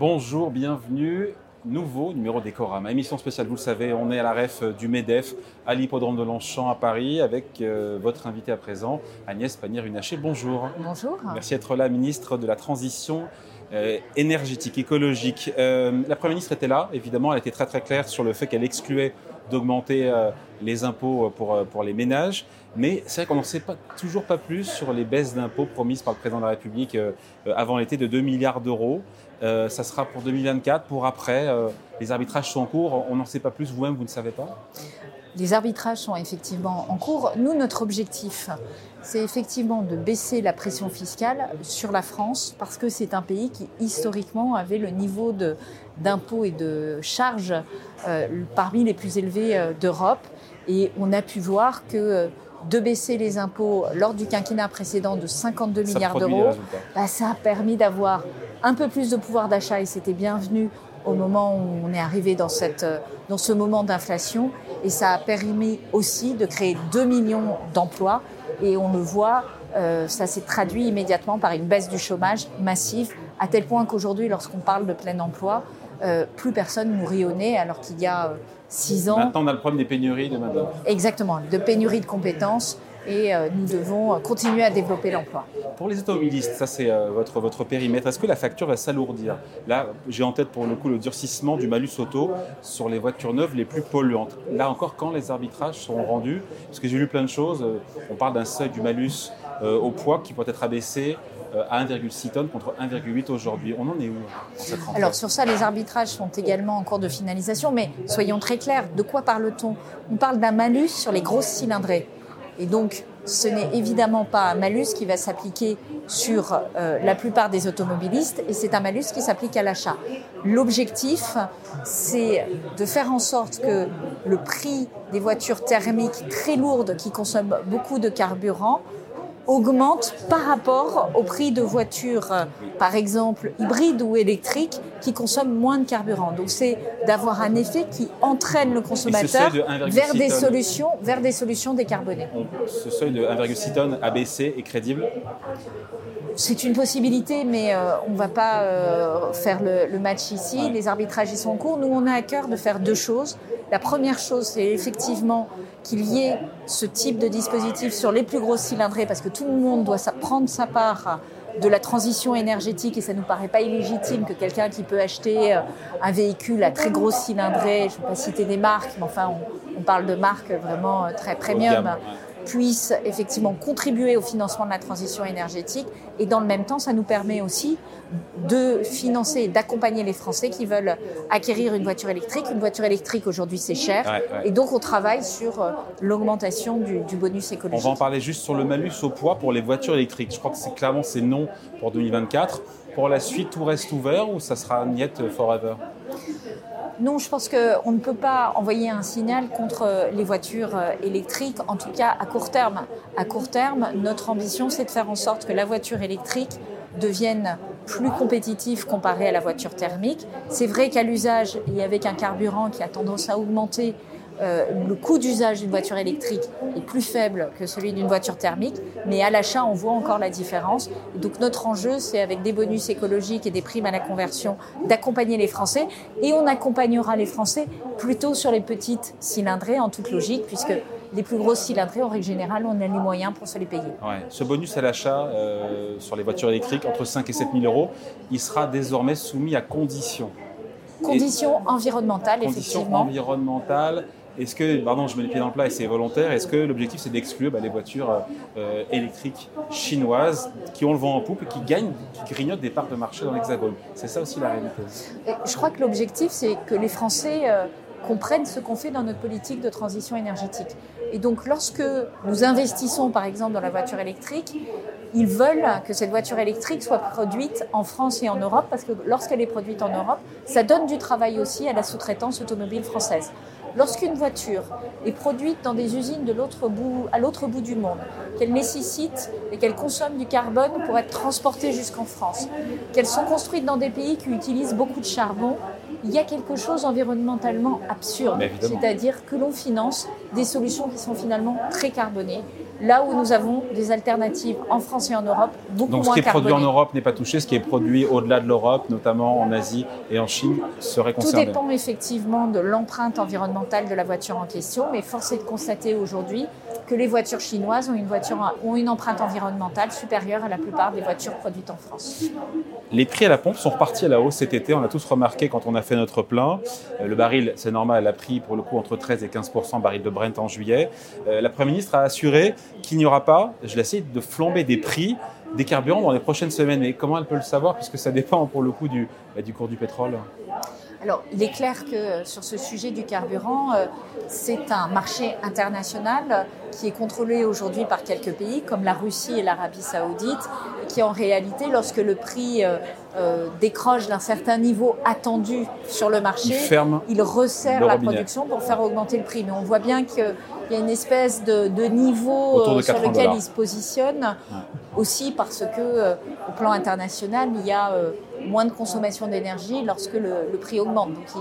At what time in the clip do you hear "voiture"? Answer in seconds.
181.84-182.10, 182.58-182.84, 205.64-206.02, 209.40-209.74, 215.70-215.96, 218.06-218.36, 263.70-263.98, 266.10-266.38, 274.14-274.62, 304.04-304.36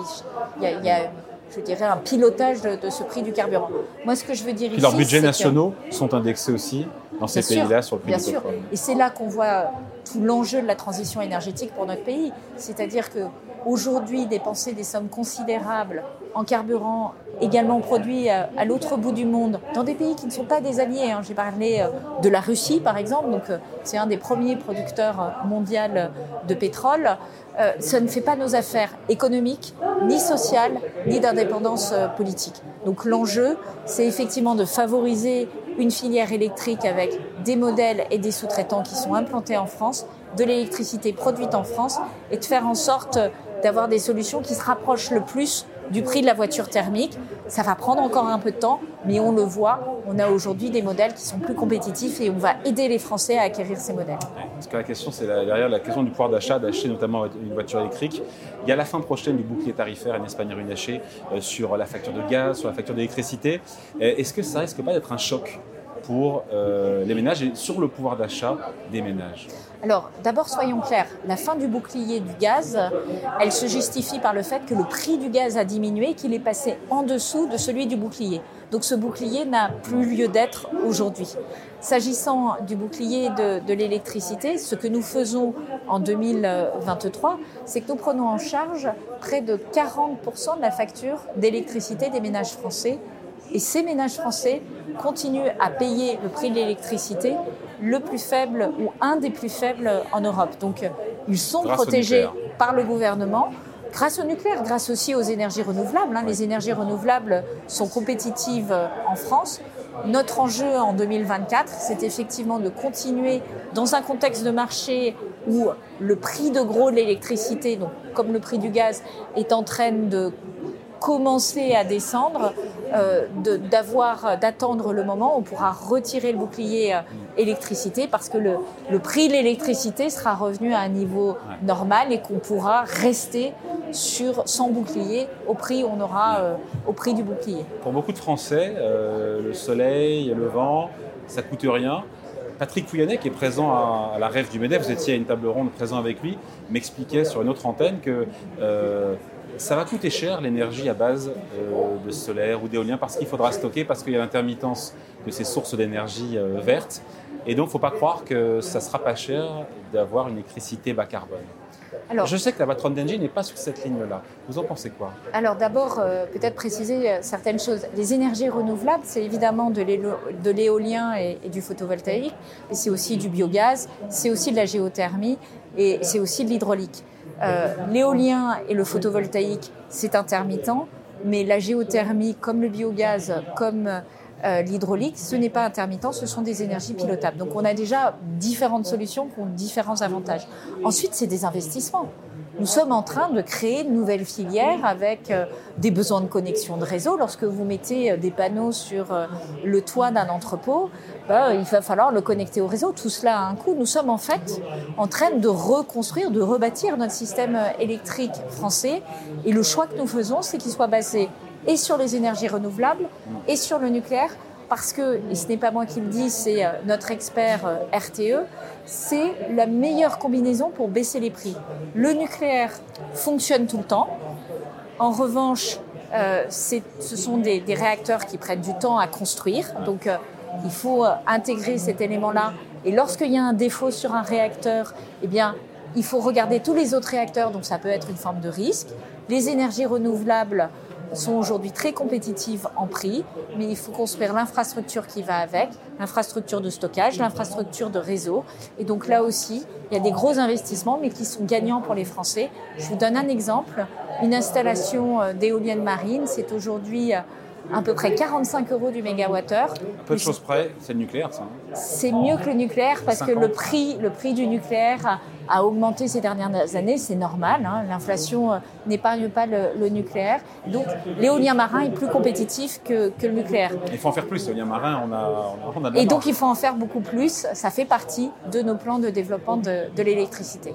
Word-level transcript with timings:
il 0.58 0.64
y 0.64 0.68
a, 0.68 0.72
il 0.80 0.86
y 0.86 0.90
a, 0.90 1.12
je 1.56 1.62
dirais, 1.62 1.86
un 1.86 1.98
pilotage 1.98 2.62
de, 2.62 2.76
de 2.76 2.90
ce 2.90 3.04
prix 3.04 3.24
du 3.24 3.32
carburant. 3.34 3.70
Moi, 4.06 4.16
ce 4.16 4.24
que 4.24 4.34
je 4.34 4.44
veux 4.44 4.54
dire 4.54 4.68
Puis 4.70 4.78
ici, 4.78 4.82
leurs 4.82 4.96
budgets 4.96 5.20
que- 5.20 5.26
nationaux 5.26 5.74
sont 5.90 6.14
indexés 6.14 6.52
aussi 6.52 6.88
dans 7.20 7.28
ces 7.28 7.42
pays-là 7.42 7.82
sur 7.82 7.96
le 7.98 8.02
prix 8.04 8.10
Bien 8.12 8.18
du 8.18 8.24
sûr. 8.24 8.42
Et 8.72 8.76
c'est 8.76 8.96
là 8.96 9.10
qu'on 9.10 9.28
voit 9.28 9.72
tout 10.10 10.22
l'enjeu 10.22 10.62
de 10.62 10.68
la 10.68 10.76
transition 10.76 11.22
énergétique 11.22 11.72
pour 11.76 11.86
notre 11.86 12.04
pays. 12.04 12.32
C'est-à-dire 12.58 13.10
que 13.10 13.20
aujourd'hui, 13.66 14.26
dépenser 14.28 14.74
des 14.74 14.84
sommes 14.84 15.10
considérables 15.10 16.04
en 16.36 16.44
carburant, 16.44 17.14
également 17.42 17.80
produit 17.80 18.30
à, 18.30 18.50
à 18.58 18.66
l'autre 18.66 18.98
bout 18.98 19.12
du 19.12 19.26
monde, 19.26 19.60
dans 19.74 19.84
des 19.84 19.96
pays 19.96 20.16
qui 20.16 20.26
ne 20.26 20.32
sont 20.32 20.44
pas 20.44 20.62
des 20.62 20.80
alliés. 20.80 21.12
hein. 21.12 21.22
J'ai 21.28 21.34
parlé 21.34 21.82
euh, 21.82 22.22
de 22.22 22.30
la 22.30 22.40
Russie, 22.40 22.80
par 22.80 22.98
exemple. 22.98 23.32
Donc, 23.32 23.50
euh, 23.50 23.58
c'est 23.84 23.98
un 23.98 24.08
des 24.08 24.18
premiers 24.18 24.56
producteurs 24.56 25.20
euh, 25.20 25.48
mondiaux 25.48 25.80
de 26.48 26.54
pétrole. 26.54 27.18
Euh, 27.60 27.72
ça 27.80 28.00
ne 28.00 28.08
fait 28.08 28.22
pas 28.22 28.36
nos 28.36 28.56
affaires 28.56 28.90
économiques, 29.10 29.74
ni 30.04 30.20
sociales, 30.20 30.74
ni 31.08 31.20
d'indépendance 31.20 31.92
euh, 31.94 32.08
politique. 32.08 32.62
Donc 32.86 33.06
l'enjeu, 33.06 33.58
c'est 33.86 34.06
effectivement 34.08 34.56
de 34.56 34.66
favoriser 34.66 35.50
une 35.78 35.92
filière 35.92 36.32
électrique 36.32 36.86
avec 36.86 37.20
des 37.44 37.56
modèles 37.56 38.06
et 38.12 38.18
des 38.18 38.32
sous-traitants 38.32 38.84
qui 38.84 38.96
sont 38.96 39.14
implantés 39.14 39.58
en 39.58 39.66
France, 39.66 40.06
de 40.38 40.44
l'électricité 40.44 41.12
produite 41.12 41.54
en 41.56 41.64
France, 41.64 42.00
et 42.32 42.38
de 42.38 42.46
faire 42.46 42.66
en 42.66 42.76
sorte 42.76 43.20
d'avoir 43.64 43.90
des 43.90 44.00
solutions 44.00 44.42
qui 44.42 44.56
se 44.56 44.64
rapprochent 44.64 45.12
le 45.12 45.22
plus 45.22 45.66
du 45.92 46.02
prix 46.02 46.22
de 46.22 46.26
la 46.26 46.34
voiture 46.34 46.70
thermique. 46.70 47.18
Ça 47.48 47.64
va 47.64 47.76
prendre 47.76 48.02
encore 48.02 48.28
un 48.28 48.40
peu 48.40 48.52
de 48.52 48.58
temps, 48.58 48.80
mais 49.06 49.20
on 49.20 49.32
le 49.32 49.42
voit, 49.42 50.02
on 50.08 50.20
a 50.20 50.30
aujourd'hui 50.30 50.70
des 50.70 50.82
modèles 50.82 51.14
qui 51.14 51.24
sont 51.24 51.40
plus 51.40 51.56
compétitifs 51.56 52.22
et 52.22 52.30
on 52.30 52.38
va 52.38 52.56
aider 52.66 52.88
les 52.88 53.00
Français 53.00 53.38
à 53.38 53.44
acquérir 53.44 53.78
ces 53.78 53.94
modèles. 53.94 54.20
Parce 54.54 54.68
que 54.68 54.78
la 54.78 54.84
question, 54.84 55.12
c'est 55.12 55.26
derrière 55.26 55.70
la 55.70 55.80
question 55.80 56.04
du 56.04 56.12
pouvoir 56.12 56.30
d'achat, 56.30 56.60
d'acheter 56.60 56.90
notamment 56.90 57.26
une 57.26 57.54
voiture 57.54 57.80
électrique. 57.80 58.22
Il 58.64 58.70
y 58.70 58.72
a 58.72 58.76
la 58.76 58.86
fin 58.86 59.00
prochaine 59.02 59.38
du 59.38 59.44
bouclier 59.44 59.74
tarifaire 59.74 60.16
Agnès 60.16 60.36
Pannier-Runacher 60.36 61.02
euh, 61.34 61.42
sur 61.42 61.78
la 61.78 61.86
facture 61.86 62.14
de 62.14 62.22
gaz, 62.30 62.60
sur 62.60 62.70
la 62.70 62.76
facture 62.76 62.94
d'électricité. 62.96 63.62
Euh, 64.02 64.14
Est-ce 64.18 64.34
que 64.34 64.44
ça 64.44 64.60
risque 64.60 64.82
pas 64.82 64.94
d'être 64.94 65.12
un 65.12 65.18
choc 65.18 65.60
pour 66.04 66.44
euh, 66.52 67.04
les 67.06 67.14
ménages 67.14 67.44
et 67.44 67.52
sur 67.54 67.80
le 67.80 67.88
pouvoir 67.88 68.18
d'achat 68.18 68.58
des 68.92 69.02
ménages 69.02 69.48
Alors, 69.84 70.10
d'abord, 70.24 70.50
soyons 70.50 70.82
clairs, 70.82 71.08
la 71.28 71.38
fin 71.38 71.56
du 71.56 71.68
bouclier 71.68 72.20
du 72.20 72.34
gaz, 72.40 72.78
elle 73.40 73.52
se 73.52 73.68
justifie 73.68 74.20
par 74.20 74.34
le 74.34 74.44
fait 74.44 74.66
que 74.66 74.74
le 74.74 74.84
prix 74.84 75.18
du 75.18 75.30
gaz 75.30 75.58
a 75.58 75.64
diminué, 75.64 76.14
qu'il 76.14 76.34
est 76.34 76.40
passé 76.40 76.78
en 76.90 77.04
dessous 77.04 77.48
de 77.48 77.58
celui 77.58 77.88
du 77.88 77.96
bouclier. 77.96 78.42
Donc 78.72 78.84
ce 78.84 78.94
bouclier 78.94 79.46
n'a 79.46 79.70
plus 79.70 80.06
lieu 80.16 80.28
d'être 80.28 80.70
aujourd'hui. 80.86 81.28
S'agissant 81.82 82.58
du 82.68 82.76
bouclier 82.76 83.30
de, 83.30 83.66
de 83.66 83.74
l'électricité, 83.74 84.58
ce 84.58 84.76
que 84.76 84.88
nous 84.88 85.02
faisons 85.02 85.54
en 85.88 86.00
2023, 86.00 87.40
c'est 87.66 87.82
que 87.82 87.88
nous 87.88 87.96
prenons 87.96 88.28
en 88.28 88.38
charge 88.38 88.88
près 89.20 89.42
de 89.42 89.56
40% 89.74 90.58
de 90.58 90.62
la 90.62 90.72
facture 90.72 91.20
d'électricité 91.36 92.10
des 92.10 92.22
ménages 92.22 92.52
français. 92.52 93.00
Et 93.52 93.60
ces 93.60 93.82
ménages 93.82 94.14
français 94.16 94.62
continuent 95.00 95.50
à 95.60 95.70
payer 95.70 96.20
le 96.22 96.30
prix 96.30 96.50
de 96.50 96.56
l'électricité 96.56 97.34
le 97.82 98.00
plus 98.00 98.20
faible 98.20 98.70
ou 98.80 98.92
un 99.02 99.16
des 99.16 99.30
plus 99.30 99.50
faibles 99.50 99.90
en 100.12 100.22
Europe. 100.22 100.60
Donc 100.60 100.84
euh, 100.84 100.90
ils 101.28 101.40
sont 101.40 101.64
Grâce 101.64 101.78
protégés 101.78 102.28
par 102.58 102.74
le 102.74 102.84
gouvernement. 102.84 103.50
Grâce 103.92 104.20
au 104.20 104.24
nucléaire, 104.24 104.62
grâce 104.64 104.90
aussi 104.92 105.16
aux 105.16 105.22
énergies 105.22 105.64
renouvelables. 105.64 106.16
hein. 106.16 106.24
Les 106.28 106.44
énergies 106.44 106.74
renouvelables 106.74 107.44
sont 107.68 107.88
compétitives 107.88 108.72
euh, 108.72 108.88
en 109.08 109.16
France. 109.16 109.62
Notre 110.06 110.40
enjeu 110.40 110.76
en 110.78 110.94
2024, 110.94 111.68
c'est 111.68 112.04
effectivement 112.04 112.60
de 112.60 112.70
continuer 112.70 113.42
dans 113.74 113.96
un 113.96 114.02
contexte 114.02 114.46
de 114.46 114.52
marché 114.52 115.16
où 115.48 115.68
le 116.00 116.16
prix 116.16 116.52
de 116.52 116.62
gros 116.62 116.92
de 116.92 116.96
l'électricité, 116.96 117.76
donc 117.76 117.90
comme 118.14 118.32
le 118.32 118.40
prix 118.40 118.60
du 118.60 118.70
gaz, 118.70 119.04
est 119.36 119.52
en 119.52 119.64
train 119.64 119.92
de 119.92 120.32
commencer 121.02 121.74
à 121.74 121.84
descendre, 121.84 122.54
euh, 122.94 123.28
d'avoir, 123.72 124.38
d'attendre 124.40 124.94
le 124.94 125.04
moment 125.04 125.36
où 125.36 125.40
on 125.40 125.42
pourra 125.42 125.72
retirer 125.72 126.32
le 126.32 126.38
bouclier 126.38 126.94
euh, 126.94 127.00
électricité 127.38 128.08
parce 128.08 128.30
que 128.30 128.38
le, 128.38 128.56
le 128.90 129.00
prix 129.00 129.28
de 129.28 129.34
l'électricité 129.34 130.10
sera 130.10 130.36
revenu 130.36 130.74
à 130.74 130.80
un 130.80 130.90
niveau 130.90 131.38
normal 131.64 132.12
et 132.12 132.20
qu'on 132.20 132.40
pourra 132.40 132.82
rester 132.82 133.54
sur 133.92 134.48
sans 134.48 134.70
bouclier 134.70 135.28
au 135.48 135.54
prix 135.54 135.84
on 135.84 136.00
aura 136.02 136.40
euh, 136.40 136.56
au 136.88 136.94
prix 136.94 137.14
du 137.14 137.24
bouclier. 137.24 137.66
Pour 137.82 137.92
beaucoup 137.92 138.12
de 138.12 138.18
Français, 138.18 138.74
euh, 138.78 139.42
le 139.42 139.54
soleil, 139.54 140.34
le 140.36 140.48
vent, 140.48 140.90
ça 141.28 141.42
coûte 141.42 141.62
rien. 141.64 142.04
Patrick 142.58 142.88
Pouyanné, 142.88 143.18
qui 143.18 143.30
est 143.30 143.32
présent 143.32 143.72
à, 143.72 144.14
à 144.16 144.20
la 144.20 144.28
Rêve 144.28 144.52
du 144.52 144.60
MEDEF, 144.60 144.84
vous 144.84 144.92
étiez 144.92 145.14
à 145.14 145.18
une 145.18 145.26
table 145.26 145.48
ronde 145.48 145.72
présent 145.72 145.98
avec 145.98 146.22
lui, 146.22 146.38
m'expliquait 146.70 147.24
sur 147.24 147.42
une 147.42 147.48
autre 147.50 147.66
antenne 147.66 148.00
que 148.02 148.28
euh, 148.60 149.16
ça 149.60 149.76
va 149.76 149.86
coûter 149.86 150.10
cher 150.10 150.42
l'énergie 150.42 150.90
à 150.90 150.94
base 150.94 151.30
euh, 151.30 151.98
de 152.06 152.12
solaire 152.12 152.64
ou 152.64 152.68
d'éolien 152.68 152.98
parce 152.98 153.18
qu'il 153.18 153.28
faudra 153.28 153.52
stocker, 153.52 153.84
parce 153.84 154.04
qu'il 154.04 154.14
y 154.14 154.16
a 154.16 154.20
l'intermittence 154.20 154.94
de 155.26 155.32
ces 155.32 155.44
sources 155.44 155.76
d'énergie 155.76 156.38
euh, 156.38 156.60
vertes. 156.60 157.02
Et 157.46 157.56
donc, 157.56 157.66
il 157.66 157.68
ne 157.68 157.72
faut 157.72 157.80
pas 157.80 157.92
croire 157.92 158.24
que 158.24 158.62
ça 158.62 158.80
sera 158.80 159.00
pas 159.00 159.16
cher 159.16 159.46
d'avoir 159.94 160.28
une 160.28 160.36
électricité 160.36 160.94
bas 160.94 161.06
carbone. 161.06 161.40
Alors, 162.10 162.26
Je 162.26 162.38
sais 162.38 162.52
que 162.52 162.60
la 162.60 162.66
Vatron 162.66 162.90
d'Engie 162.90 163.20
n'est 163.20 163.28
pas 163.28 163.44
sur 163.44 163.58
cette 163.58 163.84
ligne-là. 163.84 164.22
Vous 164.48 164.58
en 164.58 164.64
pensez 164.64 164.90
quoi? 164.90 165.12
Alors 165.34 165.56
d'abord, 165.56 166.00
euh, 166.00 166.26
peut-être 166.26 166.56
préciser 166.56 167.10
euh, 167.10 167.18
certaines 167.22 167.60
choses. 167.60 167.86
Les 167.96 168.14
énergies 168.14 168.50
renouvelables, 168.50 169.04
c'est 169.04 169.24
évidemment 169.24 169.70
de 169.70 170.52
l'éolien 170.52 171.16
et, 171.18 171.38
et 171.44 171.50
du 171.50 171.62
photovoltaïque, 171.62 172.36
mais 172.70 172.76
c'est 172.76 172.90
aussi 172.90 173.18
du 173.18 173.30
biogaz, 173.30 173.88
c'est 174.10 174.30
aussi 174.32 174.52
de 174.52 174.56
la 174.56 174.66
géothermie 174.66 175.38
et 175.78 176.00
c'est 176.02 176.20
aussi 176.20 176.46
de 176.46 176.50
l'hydraulique. 176.50 177.04
Euh, 177.42 177.74
L'éolien 177.92 178.58
et 178.68 178.74
le 178.74 178.84
photovoltaïque, 178.84 179.72
c'est 179.90 180.16
intermittent, 180.16 180.72
mais 181.26 181.44
la 181.44 181.60
géothermie, 181.60 182.36
comme 182.36 182.62
le 182.62 182.70
biogaz, 182.70 183.34
comme 183.56 183.90
euh, 184.44 184.62
l'hydraulique, 184.62 185.18
ce 185.18 185.36
n'est 185.36 185.50
pas 185.50 185.66
intermittent, 185.66 186.14
ce 186.14 186.26
sont 186.26 186.42
des 186.42 186.64
énergies 186.64 186.94
pilotables. 186.94 187.38
Donc 187.38 187.50
on 187.56 187.66
a 187.66 187.74
déjà 187.74 188.16
différentes 188.40 188.86
solutions 188.86 189.28
qui 189.28 189.40
ont 189.40 189.46
différents 189.46 190.02
avantages. 190.02 190.48
Ensuite, 190.84 191.14
c'est 191.14 191.28
des 191.28 191.46
investissements. 191.46 192.10
Nous 192.60 192.66
sommes 192.66 192.92
en 192.92 193.04
train 193.04 193.30
de 193.30 193.42
créer 193.42 193.86
de 193.86 193.90
nouvelles 193.90 194.26
filières 194.26 194.84
avec 194.84 195.32
euh, 195.32 195.46
des 195.78 195.92
besoins 195.92 196.20
de 196.20 196.28
connexion 196.28 196.76
de 196.76 196.84
réseau. 196.84 197.16
Lorsque 197.16 197.46
vous 197.46 197.64
mettez 197.64 198.12
euh, 198.12 198.18
des 198.18 198.32
panneaux 198.32 198.74
sur 198.74 199.14
euh, 199.14 199.28
le 199.64 199.82
toit 199.82 200.12
d'un 200.12 200.28
entrepôt, 200.28 200.90
ben, 201.30 201.54
il 201.54 201.64
va 201.64 201.82
falloir 201.82 202.12
le 202.12 202.20
connecter 202.20 202.60
au 202.60 202.68
réseau. 202.68 202.92
Tout 202.92 203.08
cela 203.08 203.40
a 203.40 203.44
un 203.44 203.56
coût. 203.56 203.76
Nous 203.80 203.86
sommes 203.86 204.10
en 204.10 204.18
fait 204.18 204.62
en 204.98 205.08
train 205.08 205.32
de 205.32 205.48
reconstruire, 205.48 206.32
de 206.32 206.42
rebâtir 206.42 206.98
notre 206.98 207.14
système 207.14 207.58
électrique 207.80 208.36
français. 208.50 209.02
Et 209.46 209.54
le 209.54 209.64
choix 209.64 209.88
que 209.88 209.98
nous 209.98 210.08
faisons, 210.08 210.42
c'est 210.42 210.58
qu'il 210.58 210.72
soit 210.72 210.88
basé 210.88 211.30
et 211.66 211.78
sur 211.78 211.98
les 211.98 212.18
énergies 212.18 212.50
renouvelables 212.50 213.06
et 213.48 213.56
sur 213.56 213.80
le 213.80 213.88
nucléaire 213.88 214.32
parce 214.70 214.94
que, 214.94 215.20
et 215.30 215.36
ce 215.36 215.48
n'est 215.48 215.58
pas 215.58 215.72
moi 215.72 215.86
qui 215.86 216.00
le 216.00 216.08
dis, 216.08 216.30
c'est 216.30 216.64
euh, 216.64 216.70
notre 216.86 217.12
expert 217.12 217.66
euh, 217.66 217.78
RTE, 217.92 218.46
c'est 218.86 219.34
la 219.54 219.66
meilleure 219.66 220.20
combinaison 220.20 220.70
pour 220.70 220.88
baisser 220.88 221.20
les 221.20 221.32
prix. 221.32 221.56
Le 221.96 222.14
nucléaire 222.14 222.72
fonctionne 223.14 223.66
tout 223.66 223.80
le 223.80 223.84
temps. 223.84 224.08
En 225.00 225.12
revanche, 225.12 225.80
euh, 226.14 226.46
ce 226.50 227.16
sont 227.16 227.38
des, 227.38 227.64
réacteurs 227.68 228.26
qui 228.26 228.38
prennent 228.38 228.62
du 228.62 228.74
temps 228.76 228.98
à 228.98 229.08
construire. 229.08 229.74
Donc, 229.86 230.10
il 230.64 230.72
faut 230.72 231.06
intégrer 231.28 231.78
cet 231.78 232.02
élément-là. 232.02 232.54
Et 232.84 232.92
lorsqu'il 232.92 233.32
y 233.32 233.38
a 233.38 233.44
un 233.44 233.54
défaut 233.54 233.92
sur 233.92 234.14
un 234.14 234.24
réacteur, 234.24 234.94
eh 235.22 235.28
bien, 235.28 235.56
il 235.96 236.04
faut 236.04 236.20
regarder 236.20 236.60
tous 236.60 236.74
les 236.74 236.94
autres 236.94 237.10
réacteurs, 237.10 237.52
donc 237.52 237.66
ça 237.66 237.78
peut 237.78 237.90
être 237.90 238.10
une 238.10 238.16
forme 238.16 238.40
de 238.40 238.50
risque. 238.50 238.88
Les 239.30 239.50
énergies 239.50 239.86
renouvelables 239.86 240.70
sont 241.14 241.34
aujourd'hui 241.34 241.72
très 241.72 241.94
compétitives 241.94 242.68
en 242.76 242.88
prix, 242.88 243.24
mais 243.58 243.66
il 243.66 243.78
faut 243.78 243.92
construire 243.92 244.34
l'infrastructure 244.34 245.08
qui 245.08 245.24
va 245.24 245.38
avec, 245.38 245.70
l'infrastructure 246.00 246.62
de 246.62 246.70
stockage, 246.70 247.18
l'infrastructure 247.18 247.90
de 247.90 248.00
réseau. 248.00 248.44
Et 248.78 248.84
donc 248.84 249.08
là 249.08 249.24
aussi, 249.24 249.66
il 249.92 249.98
y 249.98 250.00
a 250.00 250.04
des 250.04 250.12
gros 250.12 250.38
investissements, 250.40 251.00
mais 251.02 251.10
qui 251.10 251.26
sont 251.26 251.44
gagnants 251.44 251.82
pour 251.82 251.96
les 251.96 252.06
Français. 252.06 252.50
Je 252.78 252.86
vous 252.86 252.96
donne 252.96 253.18
un 253.18 253.28
exemple. 253.28 253.86
Une 254.22 254.34
installation 254.34 255.22
euh, 255.22 255.34
d'éoliennes 255.34 255.84
marines, 255.84 256.26
c'est 256.26 256.52
aujourd'hui 256.52 257.14
euh, 257.14 257.20
à 257.74 257.82
peu 257.82 257.94
près 257.94 258.16
45 258.16 258.72
euros 258.72 258.92
du 258.92 259.02
mégawattheure. 259.02 259.74
Peu 260.06 260.16
de 260.16 260.20
choses 260.20 260.40
près, 260.40 260.72
c'est 260.80 260.94
le 260.94 261.00
nucléaire, 261.00 261.34
ça. 261.34 261.44
Hein. 261.44 261.74
C'est 261.74 262.12
mieux 262.12 262.38
que 262.38 262.48
le 262.48 262.54
nucléaire 262.54 263.02
parce 263.06 263.22
que 263.22 263.32
le 263.32 263.50
prix, 263.50 263.98
le 264.00 264.10
prix 264.10 264.34
du 264.34 264.48
nucléaire 264.48 265.20
a 265.48 265.64
augmenté 265.64 266.08
ces 266.08 266.22
dernières 266.22 266.76
années, 266.76 266.98
c'est 266.98 267.16
normal. 267.16 267.66
Hein. 267.66 267.84
L'inflation 267.90 268.54
euh, 268.54 268.58
n'épargne 268.86 269.30
pas 269.30 269.46
le, 269.46 269.90
nucléaire. 269.90 270.42
Donc 270.68 270.86
l'éolien 271.20 271.54
marin 271.54 271.82
est 271.82 271.90
plus 271.90 272.08
compétitif 272.08 272.82
que, 272.84 273.12
le 273.22 273.32
nucléaire. 273.32 273.72
Il 273.92 273.98
faut 273.98 274.10
en 274.10 274.12
faire 274.12 274.28
plus, 274.28 274.46
l'éolien 274.48 274.66
marin, 274.66 275.02
on 275.08 275.12
a, 275.12 275.56
on 275.76 275.86
a, 275.86 275.98
Et 275.98 276.06
donc 276.06 276.26
il 276.26 276.34
faut 276.34 276.46
en 276.46 276.56
faire 276.56 276.76
beaucoup 276.76 277.02
plus. 277.02 277.48
Ça 277.54 277.70
fait 277.72 277.86
partie 277.86 278.30
de 278.52 278.62
nos 278.62 278.76
plans 278.76 279.00
de 279.00 279.10
développement 279.10 279.58
de, 279.58 279.94
de 279.96 280.04
l'électricité. 280.04 280.74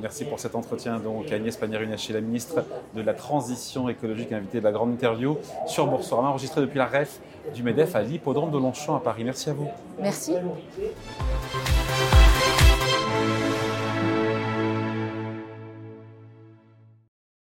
Merci 0.00 0.24
pour 0.24 0.40
cet 0.40 0.54
entretien. 0.54 0.98
Donc 0.98 1.30
Agnès 1.32 1.56
Pannier-Runacher, 1.56 2.12
la 2.12 2.20
ministre 2.20 2.64
de 2.94 3.02
la 3.02 3.14
Transition 3.14 3.88
écologique, 3.88 4.32
invitée 4.32 4.58
de 4.58 4.64
la 4.64 4.72
grande 4.72 4.92
interview 4.92 5.38
sur 5.66 5.86
Boursorama, 5.86 6.28
enregistrée 6.28 6.60
depuis 6.60 6.78
la 6.78 6.86
REF 6.86 7.20
du 7.54 7.62
MEDEF 7.62 7.94
à 7.94 8.02
l'hippodrome 8.02 8.50
de 8.50 8.58
Longchamp 8.58 8.96
à 8.96 9.00
Paris. 9.00 9.24
Merci 9.24 9.50
à 9.50 9.54
vous. 9.54 9.68
Merci. 10.00 10.34